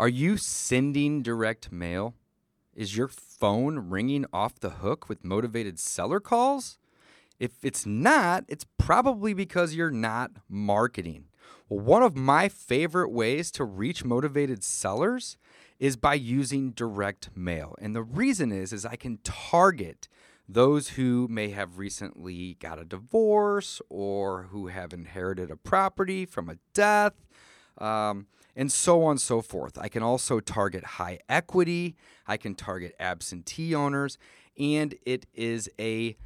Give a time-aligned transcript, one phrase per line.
[0.00, 2.14] Are you sending direct mail?
[2.74, 6.78] Is your phone ringing off the hook with motivated seller calls?
[7.38, 11.26] If it's not, it's probably because you're not marketing.
[11.68, 15.36] Well, one of my favorite ways to reach motivated sellers
[15.78, 17.74] is by using direct mail.
[17.78, 20.08] And the reason is is I can target
[20.48, 26.48] those who may have recently got a divorce or who have inherited a property from
[26.48, 27.12] a death.
[27.76, 29.78] Um, and so on and so forth.
[29.78, 31.96] I can also target high equity,
[32.26, 34.18] I can target absentee owners,
[34.58, 36.16] and it is a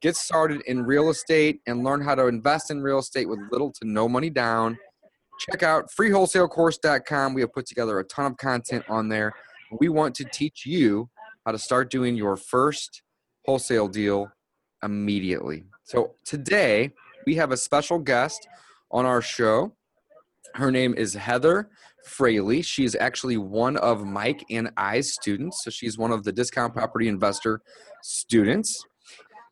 [0.00, 3.70] get started in real estate and learn how to invest in real estate with little
[3.72, 4.78] to no money down,
[5.38, 7.34] check out freewholesalecourse.com.
[7.34, 9.32] We have put together a ton of content on there.
[9.78, 11.08] We want to teach you
[11.44, 13.02] how to start doing your first
[13.44, 14.30] wholesale deal
[14.82, 15.64] immediately.
[15.84, 16.92] So today
[17.26, 18.46] we have a special guest
[18.90, 19.72] on our show.
[20.54, 21.70] Her name is Heather
[22.04, 22.62] Fraley.
[22.62, 25.64] She's actually one of Mike and I's students.
[25.64, 27.60] So she's one of the discount property investor
[28.02, 28.84] students.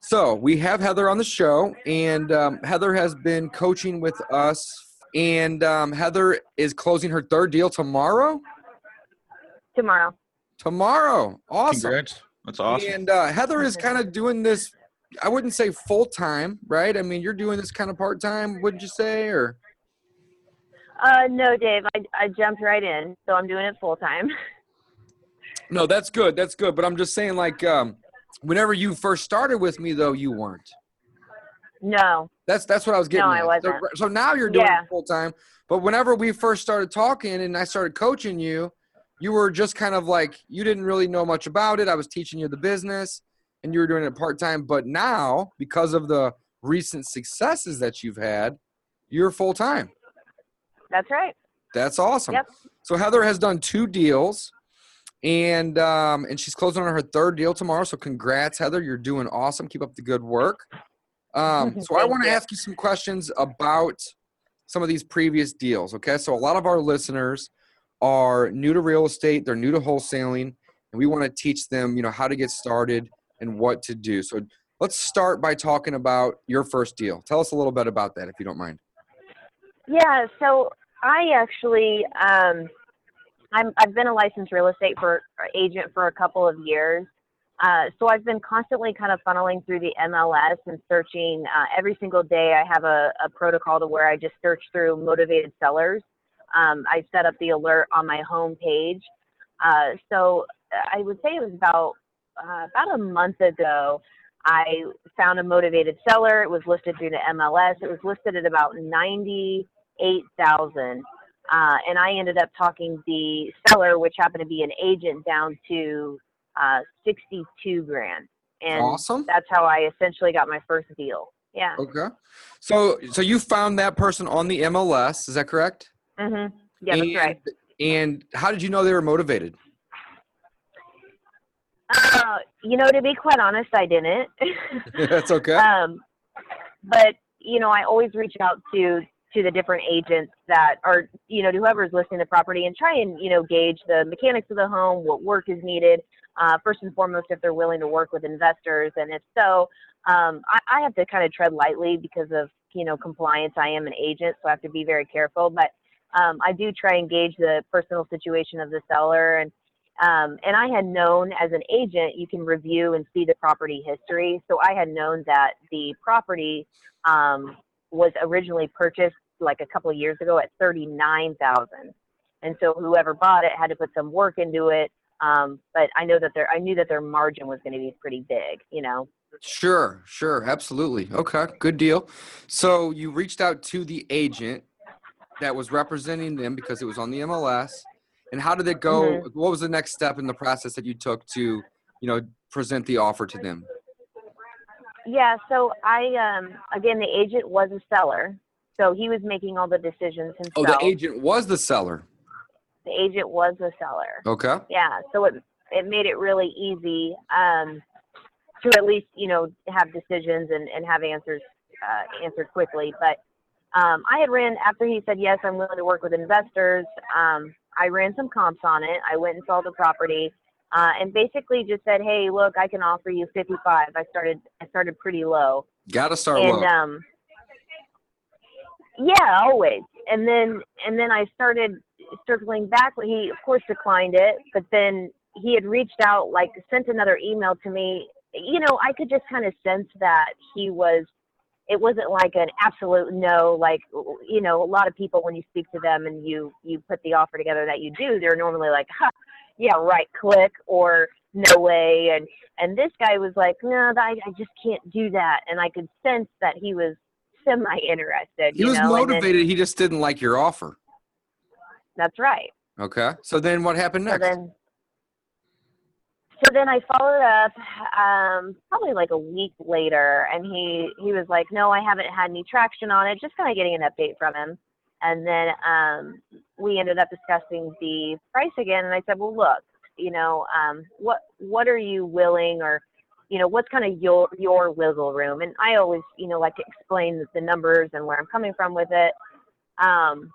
[0.02, 4.68] So we have Heather on the show, and um, Heather has been coaching with us.
[5.14, 8.40] And um, Heather is closing her third deal tomorrow.
[9.76, 10.14] Tomorrow.
[10.58, 11.80] Tomorrow, awesome.
[11.80, 12.22] Congrats.
[12.44, 12.92] That's awesome.
[12.92, 14.70] And uh, Heather is kind of doing this.
[15.22, 16.96] I wouldn't say full time, right?
[16.96, 19.56] I mean, you're doing this kind of part time, wouldn't you say, or?
[21.02, 21.82] Uh, no, Dave.
[21.94, 24.28] I, I jumped right in, so I'm doing it full time.
[25.72, 26.34] No, that's good.
[26.34, 26.74] That's good.
[26.74, 27.96] But I'm just saying, like, um,
[28.40, 30.68] whenever you first started with me, though, you weren't.
[31.80, 32.28] No.
[32.48, 33.26] That's that's what I was getting.
[33.26, 33.76] No, I wasn't.
[33.94, 34.82] So, so now you're doing Yeah.
[34.82, 35.32] it full time.
[35.68, 38.72] But whenever we first started talking and I started coaching you,
[39.20, 41.86] you were just kind of like you didn't really know much about it.
[41.86, 43.22] I was teaching you the business,
[43.62, 44.62] and you were doing it part time.
[44.62, 46.32] But now, because of the
[46.62, 48.58] recent successes that you've had,
[49.08, 49.90] you're full time.
[50.90, 51.34] That's right.
[51.74, 52.34] That's awesome.
[52.34, 52.46] Yep.
[52.82, 54.50] So Heather has done two deals,
[55.22, 57.84] and um, and she's closing on her third deal tomorrow.
[57.84, 58.82] So congrats, Heather!
[58.82, 59.68] You're doing awesome.
[59.68, 60.64] Keep up the good work.
[61.34, 64.00] Um, so I want to ask you some questions about
[64.66, 65.94] some of these previous deals.
[65.94, 67.50] Okay, so a lot of our listeners
[68.02, 69.44] are new to real estate.
[69.44, 72.50] They're new to wholesaling, and we want to teach them, you know, how to get
[72.50, 73.08] started
[73.40, 74.22] and what to do.
[74.22, 74.40] So
[74.80, 77.22] let's start by talking about your first deal.
[77.26, 78.78] Tell us a little bit about that, if you don't mind.
[79.88, 80.26] Yeah.
[80.38, 80.70] So
[81.02, 82.68] I actually, um,
[83.52, 85.22] I'm, I've been a licensed real estate for
[85.54, 87.06] agent for a couple of years.
[87.62, 91.96] Uh, so I've been constantly kind of funneling through the MLS and searching uh, every
[92.00, 92.54] single day.
[92.54, 96.02] I have a, a protocol to where I just search through motivated sellers.
[96.56, 99.02] Um, I set up the alert on my home page.
[99.62, 101.92] Uh, so I would say it was about
[102.42, 104.00] uh, about a month ago.
[104.46, 104.64] I
[105.18, 106.42] found a motivated seller.
[106.42, 107.74] It was listed through the MLS.
[107.82, 108.74] It was listed at about
[110.00, 111.02] ninety-eight thousand,
[111.52, 115.58] uh, and I ended up talking the seller, which happened to be an agent, down
[115.68, 116.18] to
[116.60, 118.28] uh, sixty-two grand,
[118.62, 119.24] and Awesome.
[119.26, 121.28] that's how I essentially got my first deal.
[121.54, 121.74] Yeah.
[121.78, 122.14] Okay.
[122.60, 125.90] So so you found that person on the MLS, is that correct?
[126.18, 126.46] hmm
[126.82, 127.40] Yeah, that's and, right.
[127.80, 129.56] And how did you know they were motivated?
[131.92, 134.28] Uh, you know, to be quite honest, I didn't.
[135.08, 135.54] That's okay.
[135.54, 135.98] um,
[136.84, 139.00] but you know, I always reach out to
[139.34, 142.98] to the different agents that are, you know, to whoever's listing the property and try
[142.98, 146.00] and you know gauge the mechanics of the home, what work is needed.
[146.40, 149.68] Uh, first and foremost, if they're willing to work with investors, and if so,
[150.06, 153.54] um, I, I have to kind of tread lightly because of you know compliance.
[153.56, 155.50] I am an agent, so I have to be very careful.
[155.50, 155.70] But
[156.20, 159.52] um, I do try and gauge the personal situation of the seller and
[160.00, 163.84] um, and I had known as an agent, you can review and see the property
[163.86, 164.40] history.
[164.50, 166.66] So I had known that the property
[167.04, 167.56] um,
[167.90, 171.94] was originally purchased like a couple of years ago at thirty nine thousand,
[172.42, 174.90] and so whoever bought it had to put some work into it.
[175.20, 177.94] Um, but I know that their I knew that their margin was going to be
[178.00, 178.60] pretty big.
[178.70, 179.08] You know.
[179.40, 181.08] Sure, sure, absolutely.
[181.12, 182.08] Okay, good deal.
[182.46, 184.64] So you reached out to the agent
[185.40, 187.72] that was representing them because it was on the MLS.
[188.32, 189.02] And how did it go?
[189.02, 189.34] Mhm.
[189.34, 191.62] What was the next step in the process that you took to,
[192.00, 192.20] you know,
[192.50, 193.64] present the offer to them?
[195.10, 198.36] Yeah, so I um again the agent was a seller,
[198.78, 200.52] so he was making all the decisions himself.
[200.56, 202.04] Oh, the agent was the seller.
[202.84, 204.22] The agent was a seller.
[204.24, 204.58] Okay.
[204.68, 205.34] Yeah, so it
[205.72, 207.82] it made it really easy um
[208.62, 211.42] to at least you know have decisions and and have answers
[211.82, 212.94] uh, answered quickly.
[213.00, 213.18] But
[213.74, 216.86] um, I had ran after he said yes, I'm willing to work with investors.
[217.18, 219.00] Um, I ran some comps on it.
[219.10, 220.32] I went and saw the property.
[220.72, 224.66] Uh, and basically just said, "Hey, look, I can offer you 55." I started, I
[224.68, 226.64] started pretty low, Got to start and low.
[226.64, 227.00] um
[228.98, 229.80] yeah always
[230.10, 231.72] and then and then i started
[232.26, 235.10] circling back he of course declined it but then
[235.42, 239.22] he had reached out like sent another email to me you know i could just
[239.30, 241.04] kind of sense that he was
[241.68, 243.80] it wasn't like an absolute no like
[244.28, 247.00] you know a lot of people when you speak to them and you you put
[247.04, 249.08] the offer together that you do they're normally like ha,
[249.60, 252.26] yeah right click or no way and
[252.58, 255.88] and this guy was like no I, I just can't do that and i could
[256.02, 256.96] sense that he was
[257.44, 259.46] semi interested he you was know and then- motivated.
[259.46, 260.76] he just didn't like your offer.
[261.96, 263.10] that's right Okay.
[263.22, 264.22] So then what happened so next?
[264.22, 264.52] then
[266.42, 267.52] so then i followed up
[267.98, 272.30] um probably like a week later and he he was like no i haven't had
[272.30, 274.56] any traction on it just kind of getting an update from him
[275.02, 276.20] and then um
[276.58, 279.62] we ended up discussing the price again and i said well look
[279.96, 282.80] you know um what what are you willing or
[283.28, 285.40] you know what's kind of your your wiggle room?
[285.40, 288.74] And i always you know like to explain the numbers and where i'm coming from
[288.74, 289.12] with it.
[289.82, 290.30] Um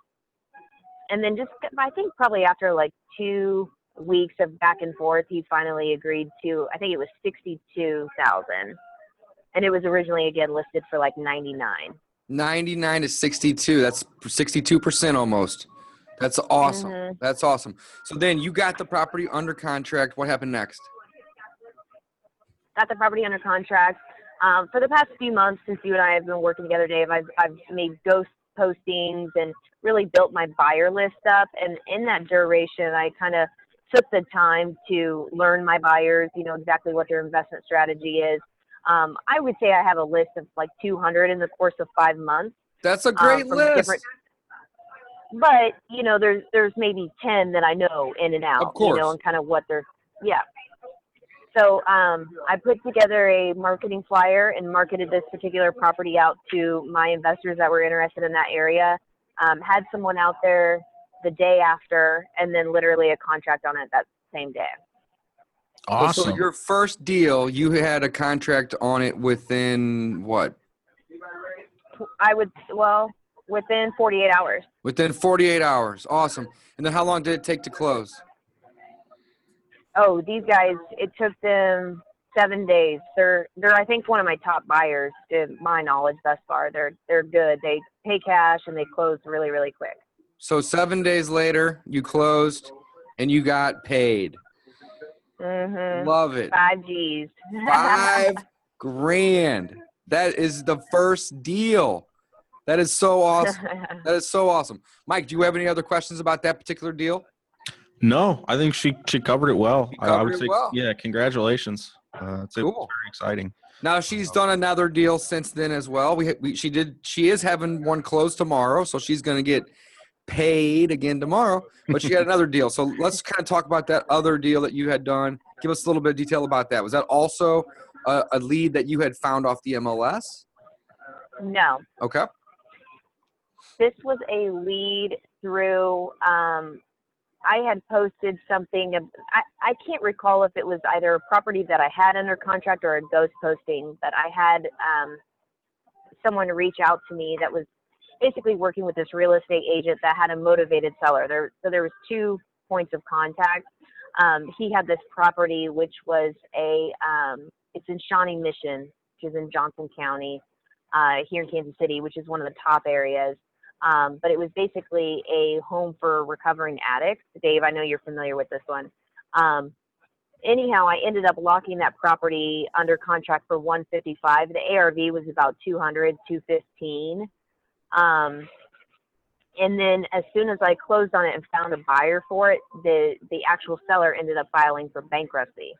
[1.09, 3.69] and then just i think probably after like two
[4.00, 8.75] weeks of back and forth he finally agreed to i think it was 62000
[9.53, 11.94] and it was originally again listed for like 99
[12.30, 13.81] 99 to 62.
[13.81, 15.68] That's 62% almost.
[16.19, 16.92] That's awesome.
[16.92, 17.19] Mhm.
[17.19, 17.75] That's awesome.
[18.06, 20.18] So then you got the property under contract.
[20.18, 20.81] What happened next?
[22.77, 24.00] got the property under contract.
[24.42, 27.09] Um, for the past few months since you and I have been working together, Dave,
[27.09, 31.47] I've, I've made ghost postings and really built my buyer list up.
[31.61, 33.47] And in that duration, I kind of
[33.94, 38.42] took the time to learn my buyers, you know, exactly what their investment strategy is.
[38.87, 41.87] Um, I would say I have a list of like 200 in the course of
[41.95, 42.56] five months.
[42.83, 43.92] That's a um, great from list.
[45.33, 48.61] But you know, there's there's maybe 10 that I know in and out.
[48.61, 48.95] Of course.
[48.95, 49.85] You know, and kind of what they're
[50.23, 50.42] yeah.
[51.57, 56.85] So um, I put together a marketing flyer and marketed this particular property out to
[56.92, 58.97] my investors that were interested in that area.
[59.42, 60.81] Um, had someone out there
[61.23, 64.68] the day after, and then literally a contract on it that same day.
[65.87, 66.35] Oh, So Awesome.
[66.37, 70.56] your first deal, you had a contract on it within what?
[72.19, 73.09] I would well
[73.47, 74.63] within 48 hours.
[74.83, 76.06] Within 48 hours.
[76.09, 76.47] Awesome.
[76.77, 78.21] And then how long did it take to close?
[79.95, 80.75] Oh, these guys!
[80.92, 82.01] It took them
[82.37, 82.99] seven days.
[83.15, 86.69] They're they're I think one of my top buyers to my knowledge thus far.
[86.69, 87.59] They're they're good.
[87.63, 89.95] They pay cash and they close really really quick.
[90.37, 92.71] So seven days later, you closed
[93.18, 94.35] and you got paid.
[95.42, 96.06] Mhm.
[96.06, 96.49] Love it.
[96.51, 97.30] Five G's.
[97.68, 98.35] Five
[98.80, 99.75] grand.
[100.07, 102.07] That is the first deal.
[102.68, 103.63] That is so awesome.
[104.06, 104.81] That is so awesome.
[105.07, 107.25] Mike, do you have any other questions about that particular deal?
[108.01, 109.89] No, I think she she covered it well.
[109.94, 110.69] She I- I would it say, well.
[110.73, 111.92] yeah, congratulations.
[112.13, 112.87] Uh, it's, it's Cool.
[112.89, 113.54] very exciting.
[113.81, 116.15] Now she's done another deal since then as well.
[116.15, 119.63] We, we she did she is having one close tomorrow, so she's going to get
[120.27, 121.63] paid again tomorrow.
[121.87, 122.69] But she had another deal.
[122.69, 125.39] So let's kind of talk about that other deal that you had done.
[125.61, 126.83] Give us a little bit of detail about that.
[126.83, 127.63] Was that also
[128.07, 130.45] a, a lead that you had found off the MLS?
[131.41, 132.25] No, Okay.
[133.77, 136.05] this was a lead through.
[136.25, 136.79] Um,
[137.47, 138.94] I had posted something.
[139.33, 142.83] I, I can't recall if it was either a property that I had under contract
[142.83, 145.17] or a ghost posting, but I had um,
[146.25, 147.65] someone reach out to me that was
[148.22, 151.28] basically working with this real estate agent that had a motivated seller.
[151.28, 153.68] There, so there was two points of contact.
[154.22, 158.90] Um, he had this property, which was a, um, it's in Shawnee Mission,
[159.22, 160.42] which is in Johnson County,
[160.94, 163.36] uh, here in Kansas City, which is one of the top areas.
[163.81, 167.26] Um, but it was basically a home for recovering addicts.
[167.44, 168.90] Dave, I know you're familiar with this one.
[169.34, 169.74] Um,
[170.44, 174.50] anyhow, I ended up locking that property under contract for 155.
[174.50, 177.28] The ARV was about 200, 215.
[177.95, 178.47] Um,
[179.59, 182.59] and then as soon as I closed on it and found a buyer for it,
[182.83, 185.73] the the actual seller ended up filing for bankruptcy.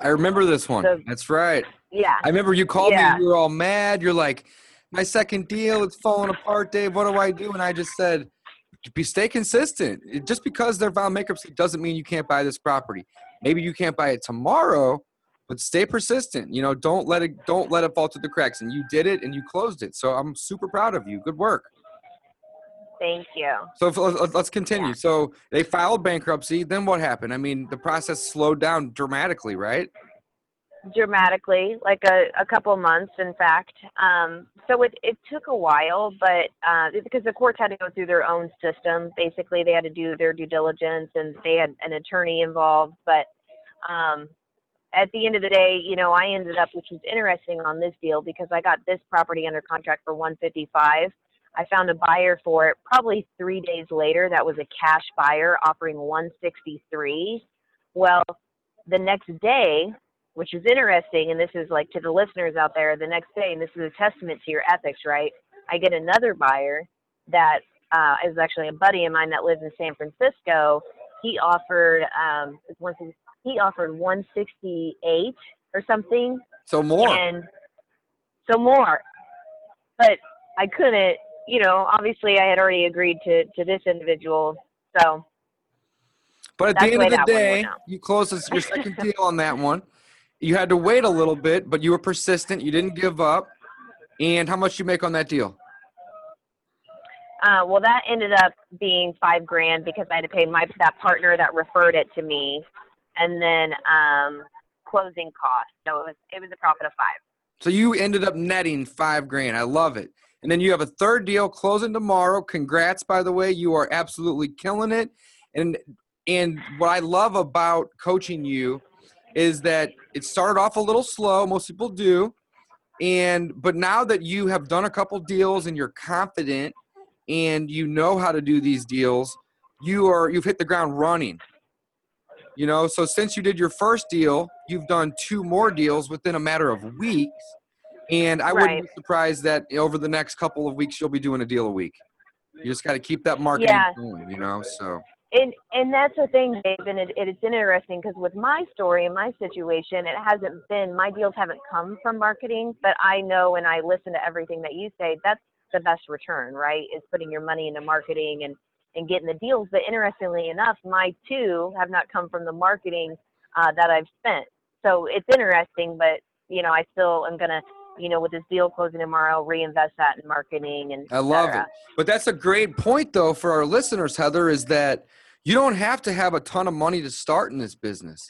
[0.00, 0.84] I remember this one.
[0.84, 1.64] So- That's right.
[1.90, 2.16] Yeah.
[2.22, 3.14] I remember you called Yeah.
[3.16, 3.22] me.
[3.22, 4.02] You were all mad.
[4.02, 4.44] You're like,
[4.92, 6.94] my second deal, it's falling apart, Dave.
[6.94, 7.52] What do I do?
[7.52, 8.28] And I just said,
[8.94, 10.02] be stay consistent.
[10.26, 13.04] Just because they're filed bankruptcy doesn't mean you can't buy this property.
[13.42, 15.00] Maybe you can't buy it tomorrow,
[15.48, 16.52] but stay persistent.
[16.52, 18.60] You know, don't let it don't let it fall through the cracks.
[18.60, 19.94] And you did it, and you closed it.
[19.94, 21.20] So I'm super proud of you.
[21.20, 21.64] Good work.
[23.00, 23.54] Thank you.
[23.76, 23.96] So if,
[24.34, 24.92] let's continue.
[24.92, 26.64] So they filed bankruptcy.
[26.64, 27.32] Then what happened?
[27.32, 29.88] I mean, the process slowed down dramatically, right?
[30.94, 33.72] dramatically, like a, a couple months, in fact.
[34.00, 37.88] Um, so it, it took a while, but uh, because the courts had to go
[37.94, 39.10] through their own system.
[39.16, 42.94] Basically, they had to do their due diligence and they had an attorney involved.
[43.06, 43.26] But
[43.88, 44.28] um,
[44.94, 47.80] at the end of the day, you know, I ended up, which was interesting on
[47.80, 51.10] this deal because I got this property under contract for 155.
[51.56, 54.28] I found a buyer for it probably three days later.
[54.30, 57.44] That was a cash buyer offering 163.
[57.94, 58.22] Well,
[58.86, 59.92] the next day,
[60.34, 63.50] which is interesting, and this is like to the listeners out there, the next day,
[63.52, 65.32] and this is a testament to your ethics, right?
[65.70, 66.82] I get another buyer
[67.30, 67.60] that
[67.92, 70.80] uh, is actually a buddy of mine that lives in San Francisco.
[71.22, 72.94] He offered um, one-
[73.44, 75.34] he offered 168
[75.74, 77.08] or something, So more.
[77.08, 77.44] and
[78.50, 79.00] so more.
[79.98, 80.18] But
[80.58, 81.16] I couldn't,
[81.46, 81.88] you know.
[81.92, 84.56] Obviously, I had already agreed to to this individual,
[84.98, 85.24] so
[86.56, 89.56] But at the end of the day, you closed this, your second deal on that
[89.56, 89.82] one.
[90.40, 92.62] You had to wait a little bit, but you were persistent.
[92.62, 93.48] You didn't give up.
[94.20, 95.56] And how much you make on that deal?
[97.42, 100.98] Uh, well, that ended up being five grand because I had to pay my that
[101.00, 102.64] partner that referred it to me,
[103.18, 104.42] and then um,
[104.88, 105.72] closing costs.
[105.86, 107.20] So it was it was a profit of five.
[107.60, 109.56] So you ended up netting five grand.
[109.56, 110.10] I love it.
[110.42, 112.40] And then you have a third deal closing tomorrow.
[112.42, 113.50] Congrats, by the way.
[113.50, 115.10] You are absolutely killing it.
[115.54, 115.76] And
[116.26, 118.80] and what I love about coaching you
[119.34, 121.46] is that it started off a little slow.
[121.46, 122.34] Most people do.
[123.00, 126.74] And but now that you have done a couple deals and you're confident
[127.28, 129.36] and you know how to do these deals,
[129.82, 131.40] you are you've hit the ground running.
[132.58, 136.34] You know, so since you did your first deal, you've done two more deals within
[136.34, 137.30] a matter of weeks.
[138.10, 138.82] And I wouldn't Right.
[138.82, 141.70] be surprised that over the next couple of weeks you'll be doing a deal a
[141.70, 141.94] week.
[142.64, 143.92] You just got to keep that marketing Yeah.
[143.94, 144.60] going, you know.
[144.62, 145.00] So
[145.30, 146.84] And and that's the thing, Dave.
[146.84, 151.12] And it, it's interesting because with my story and my situation, it hasn't been my
[151.12, 154.90] deals haven't come from marketing, but I know and I listen to everything that you
[155.00, 155.16] say.
[155.22, 155.38] That's
[155.72, 156.86] the best return, right?
[156.92, 158.56] Is putting your money into marketing and
[158.94, 159.68] and getting the deals.
[159.70, 163.16] But interestingly enough, my two have not come from the marketing
[163.56, 164.46] uh, that I've spent.
[164.84, 167.60] So it's interesting, but you know, I still am gonna,
[167.98, 171.06] you know, with this deal closing tomorrow, reinvest that in marketing and.
[171.10, 171.66] I love it.
[171.96, 175.06] But that's a great point, though, for our listeners, Heather, is that
[175.44, 178.28] you don't have to have a ton of money to start in this business.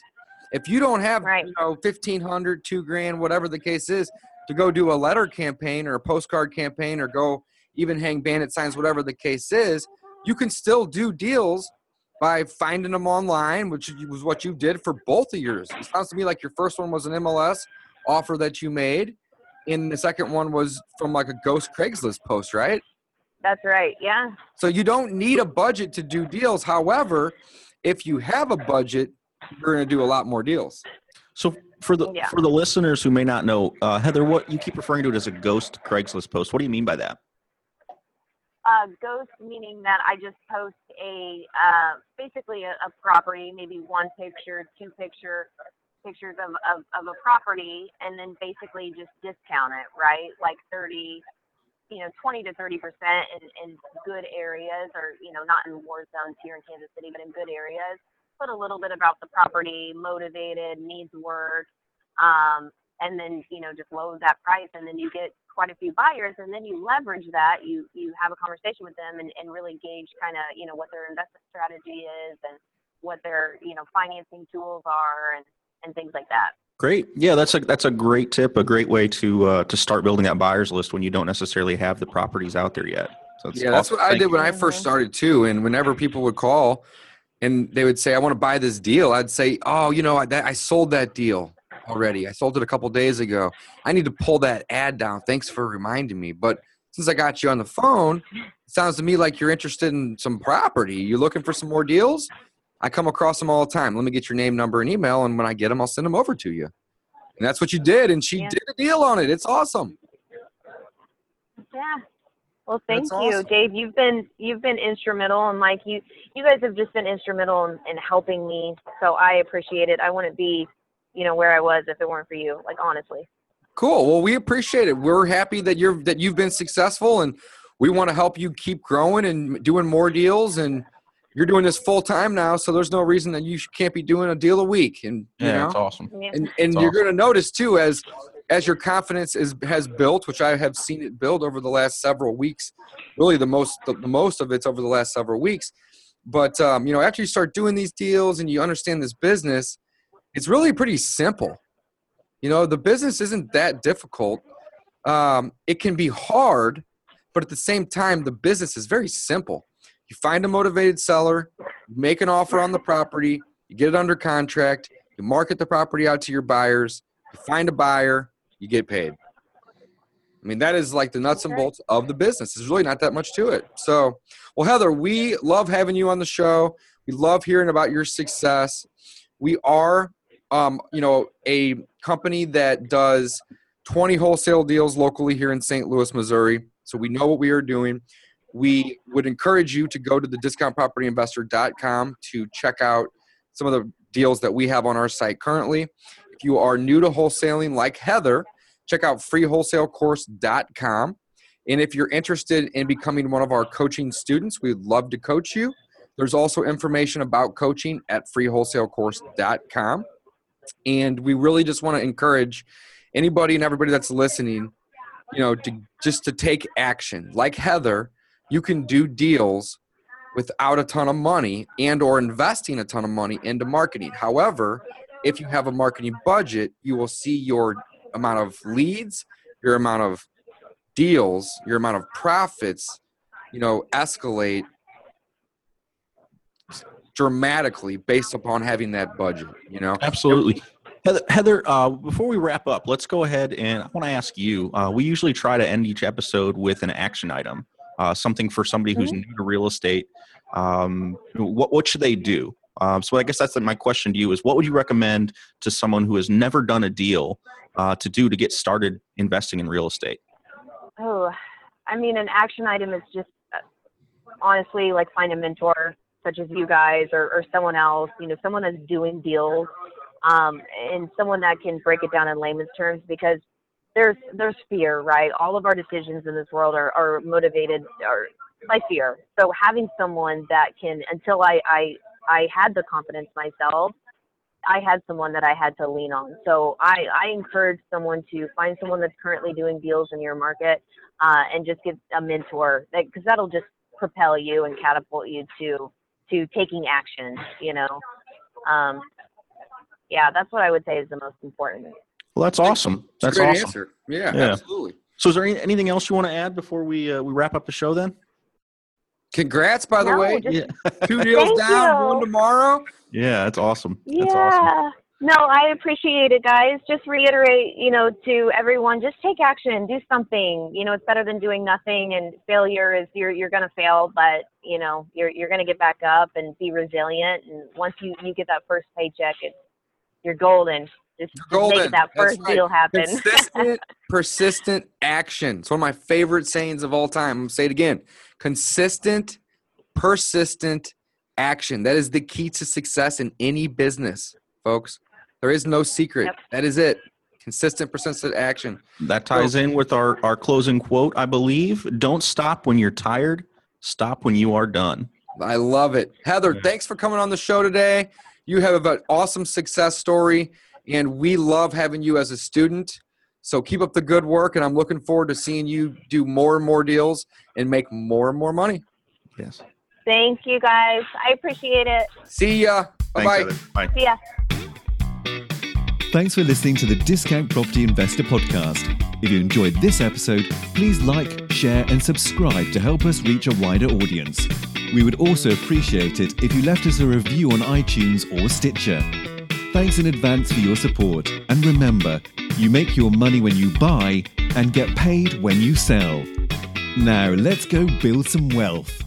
[0.51, 1.45] If you don't have, Right.
[1.45, 4.11] you know, 1500 two grand, whatever the case is,
[4.47, 7.43] to go do a letter campaign or a postcard campaign or go
[7.75, 9.87] even hang bandit signs, whatever the case is,
[10.25, 11.69] you can still do deals
[12.21, 15.69] by finding them online, which was what you did for both of yours.
[15.77, 17.61] It sounds to me like your first one was an MLS
[18.07, 19.15] offer that you made,
[19.67, 22.81] and the second one was from like a ghost Craigslist post, right?
[23.41, 23.95] That's right.
[24.01, 24.31] Yeah.
[24.57, 26.63] So you don't need a budget to do deals.
[26.63, 27.31] However,
[27.83, 29.11] if you have a budget,
[29.51, 30.83] you're going to do a lot more deals.
[31.35, 32.27] So for the Yeah.
[32.27, 35.15] for the listeners who may not know, uh, Heather, what you keep referring to it
[35.15, 36.51] as a ghost Craigslist post.
[36.51, 37.19] What do you mean by that?
[38.69, 44.09] Uh, ghost meaning that I just post a uh, basically a, a property, maybe one
[44.19, 45.49] picture, two picture,
[46.05, 50.31] pictures of, of, of a property and then basically just discount it, right?
[50.41, 51.21] Like 30,
[51.89, 53.69] you know, 20 to 30 percent in, in
[54.05, 57.31] good areas, or you know, not in war zones here in Kansas City, but in
[57.31, 57.99] good areas.
[58.39, 61.67] Put a little bit about the property, motivated, needs work,
[62.21, 62.71] um,
[63.01, 65.93] and then you know, just lower that price, and then you get quite a few
[65.93, 67.57] buyers, and then you leverage that.
[67.63, 70.75] You you have a conversation with them and, and really gauge kind of you know
[70.75, 72.57] what their investment strategy is and
[73.01, 75.45] what their you know financing tools are and
[75.83, 76.51] and things like that.
[76.77, 77.07] Great.
[77.15, 80.23] Yeah, that's a that's a great tip, a great way to uh, to start building
[80.23, 83.09] that buyers list when you don't necessarily have the properties out there yet.
[83.41, 84.29] So yeah, that's what I did you.
[84.31, 85.45] when I first started too.
[85.45, 86.85] And whenever people would call
[87.41, 90.17] and they would say, "I want to buy this deal," I'd say, "Oh, you know,
[90.17, 91.53] I, that, I sold that deal
[91.89, 92.27] already.
[92.27, 93.51] I sold it a couple days ago.
[93.85, 95.21] I need to pull that ad down.
[95.27, 96.59] Thanks for reminding me." But
[96.91, 100.17] since I got you on the phone, it sounds to me like you're interested in
[100.17, 100.95] some property.
[100.95, 102.29] You looking for some more deals?
[102.81, 103.95] I come across them all the time.
[103.95, 106.05] Let me get your name, number, and email, and when I get them, I'll send
[106.05, 106.69] them over to you.
[107.37, 108.49] And that's what you did, and she yeah.
[108.49, 109.29] did a deal on it.
[109.29, 109.97] It's awesome.
[111.73, 111.95] Yeah.
[112.65, 113.45] Well, thank that's you, awesome.
[113.49, 113.73] Dave.
[113.73, 116.01] You've been you've been instrumental, and like you
[116.35, 118.75] you guys have just been instrumental in, in helping me.
[119.01, 119.99] So I appreciate it.
[119.99, 120.67] I wouldn't be,
[121.19, 122.61] you know, where I was if it weren't for you.
[122.65, 123.27] Like honestly.
[123.75, 124.07] Cool.
[124.07, 124.93] Well, we appreciate it.
[124.93, 127.37] We're happy that you're that you've been successful, and
[127.77, 130.85] we want to help you keep growing and doing more deals and
[131.35, 134.29] you're doing this full time now, so there's no reason that you can't be doing
[134.29, 135.03] a deal a week.
[135.03, 136.09] And you yeah, know, that's awesome.
[136.33, 138.01] And and you're going to notice too as
[138.49, 142.01] as your confidence is has built, which I have seen it build over the last
[142.01, 142.73] several weeks.
[143.17, 145.71] Really, the most the, the most of it's over the last several weeks.
[146.25, 149.77] But um, you know, after you start doing these deals and you understand this business,
[150.33, 151.57] it's really pretty simple.
[152.41, 154.41] You know, the business isn't that difficult.
[155.05, 156.83] Um, it can be hard,
[157.33, 159.65] but at the same time, the business is very simple
[160.09, 161.51] you find a motivated seller,
[161.87, 166.07] make an offer on the property, you get it under contract, you market the property
[166.07, 169.13] out to your buyers, you find a buyer, you get paid.
[169.13, 172.53] I mean, that is like the nuts and bolts of the business.
[172.53, 173.67] There's really not that much to it.
[173.75, 174.19] So,
[174.55, 176.75] well, Heather, we love having you on the show.
[177.05, 178.85] We love hearing about your success.
[179.37, 180.11] We are,
[180.51, 183.41] um, you know, a company that does
[183.85, 185.87] 20 wholesale deals locally here in St.
[185.87, 186.65] Louis, Missouri.
[186.83, 188.01] So we know what we are doing
[188.53, 193.07] we would encourage you to go to the discountpropertyinvestor.com to check out
[193.53, 195.83] some of the deals that we have on our site currently.
[195.83, 198.45] If you are new to wholesaling like Heather,
[198.87, 201.17] check out freewholesalecourse.com.
[201.67, 205.55] And if you're interested in becoming one of our coaching students, we'd love to coach
[205.55, 205.73] you.
[206.17, 210.05] There's also information about coaching at freewholesalecourse.com.
[210.85, 212.65] And we really just want to encourage
[213.15, 214.71] anybody and everybody that's listening,
[215.33, 217.31] you know, to just to take action.
[217.33, 218.11] Like Heather,
[218.49, 219.79] you can do deals
[220.35, 224.85] without a ton of money and or investing a ton of money into marketing however
[225.23, 227.75] if you have a marketing budget you will see your
[228.13, 229.25] amount of leads
[229.63, 230.25] your amount of
[230.95, 232.99] deals your amount of profits
[233.51, 234.63] you know escalate
[237.19, 240.63] dramatically based upon having that budget you know absolutely
[241.05, 244.37] Heather, Heather uh, before we wrap up, let's go ahead and I want to ask
[244.37, 244.69] you.
[244.73, 247.65] Uh, we usually try to end each episode with an action item
[247.99, 249.29] uh, something for somebody who's mm-hmm.
[249.29, 250.07] new to real estate.
[250.53, 252.55] Um, what what should they do?
[252.81, 255.69] Um, so I guess that's my question to you: is what would you recommend to
[255.69, 257.39] someone who has never done a deal
[257.75, 260.21] uh, to do to get started investing in real estate?
[260.99, 261.29] Oh,
[261.87, 263.57] I mean, an action item is just uh,
[264.41, 268.09] honestly like find a mentor such as you guys or, or someone else.
[268.19, 269.67] You know, someone that's doing deals
[270.23, 273.39] um, and someone that can break it down in layman's terms because
[273.95, 275.31] there's there's fear, right?
[275.39, 277.83] All of our decisions in this world are, are motivated
[278.67, 279.17] by fear.
[279.39, 281.95] So having someone that can until I, I
[282.27, 283.91] I had the confidence myself,
[284.67, 286.35] I had someone that I had to lean on.
[286.45, 290.83] So I, I encourage someone to find someone that's currently doing deals in your market
[291.21, 293.65] uh, and just get a mentor because that, that'll just
[293.97, 295.91] propel you and catapult you to
[296.31, 297.37] to taking action.
[297.61, 297.87] You know,
[298.69, 299.01] um,
[300.09, 301.87] yeah, that's what I would say is the most important.
[302.35, 303.07] Well, that's awesome.
[303.21, 303.65] That's, great awesome.
[303.65, 303.89] Answer.
[304.07, 304.95] Yeah, yeah, absolutely.
[305.17, 307.55] So, is there any, anything else you want to add before we uh, we wrap
[307.55, 307.93] up the show?
[307.93, 308.15] Then.
[309.31, 310.39] Congrats, by the no, way.
[310.39, 311.05] Just, yeah.
[311.05, 312.07] Two deals down, you.
[312.07, 312.83] one tomorrow.
[313.11, 313.99] Yeah, that's awesome.
[314.05, 314.23] Yeah.
[314.23, 314.93] That's awesome.
[315.21, 316.79] No, I appreciate it, guys.
[316.89, 320.71] Just reiterate, you know, to everyone, just take action, do something.
[320.73, 322.13] You know, it's better than doing nothing.
[322.13, 325.97] And failure is you're you're gonna fail, but you know, you're you're gonna get back
[326.07, 327.43] up and be resilient.
[327.51, 329.55] And once you you get that first paycheck, it's
[330.23, 330.89] you're golden.
[331.19, 331.79] Just, golden.
[331.79, 332.55] make that first right.
[332.55, 333.03] deal happen.
[333.03, 335.59] Consistent, persistent action.
[335.59, 337.31] It's one of my favorite sayings of all time.
[337.31, 338.01] I'm gonna say it again.
[338.39, 339.37] Consistent,
[339.95, 340.93] persistent
[341.37, 341.83] action.
[341.83, 344.99] That is the key to success in any business, folks.
[345.41, 346.25] There is no secret.
[346.25, 346.35] Yep.
[346.51, 346.99] That is it.
[347.41, 348.81] Consistent, persistent action.
[349.01, 351.87] That ties in with our, our closing quote, I believe.
[351.99, 353.45] Don't stop when you're tired.
[353.79, 355.09] Stop when you are done.
[355.41, 356.11] I love it.
[356.25, 356.61] Heather, Yeah.
[356.63, 358.09] thanks for coming on the show today.
[358.45, 360.51] You have an awesome success story,
[360.87, 362.99] and we love having you as a student.
[363.41, 366.57] So keep up the good work, and I'm looking forward to seeing you do more
[366.57, 367.25] and more deals
[367.55, 368.83] and make more and more money.
[369.37, 369.61] Yes.
[370.05, 371.03] Thank you guys.
[371.25, 372.07] I appreciate it.
[372.25, 372.85] See ya.
[373.13, 373.37] Bye-bye.
[373.37, 373.55] Heather.
[373.73, 373.89] Bye.
[373.95, 374.17] See ya.
[376.11, 378.83] Thanks for listening to the Discount Property Investor Podcast.
[379.21, 380.43] If you enjoyed this episode,
[380.73, 384.47] please like, share, and subscribe to help us reach a wider audience.
[384.91, 389.01] We would also appreciate it if you left us a review on iTunes or Stitcher.
[389.71, 392.19] Thanks in advance for your support, and remember,
[392.57, 394.23] you make your money when you buy
[394.55, 396.23] and get paid when you sell.
[396.97, 399.03] Now, let's go build some wealth.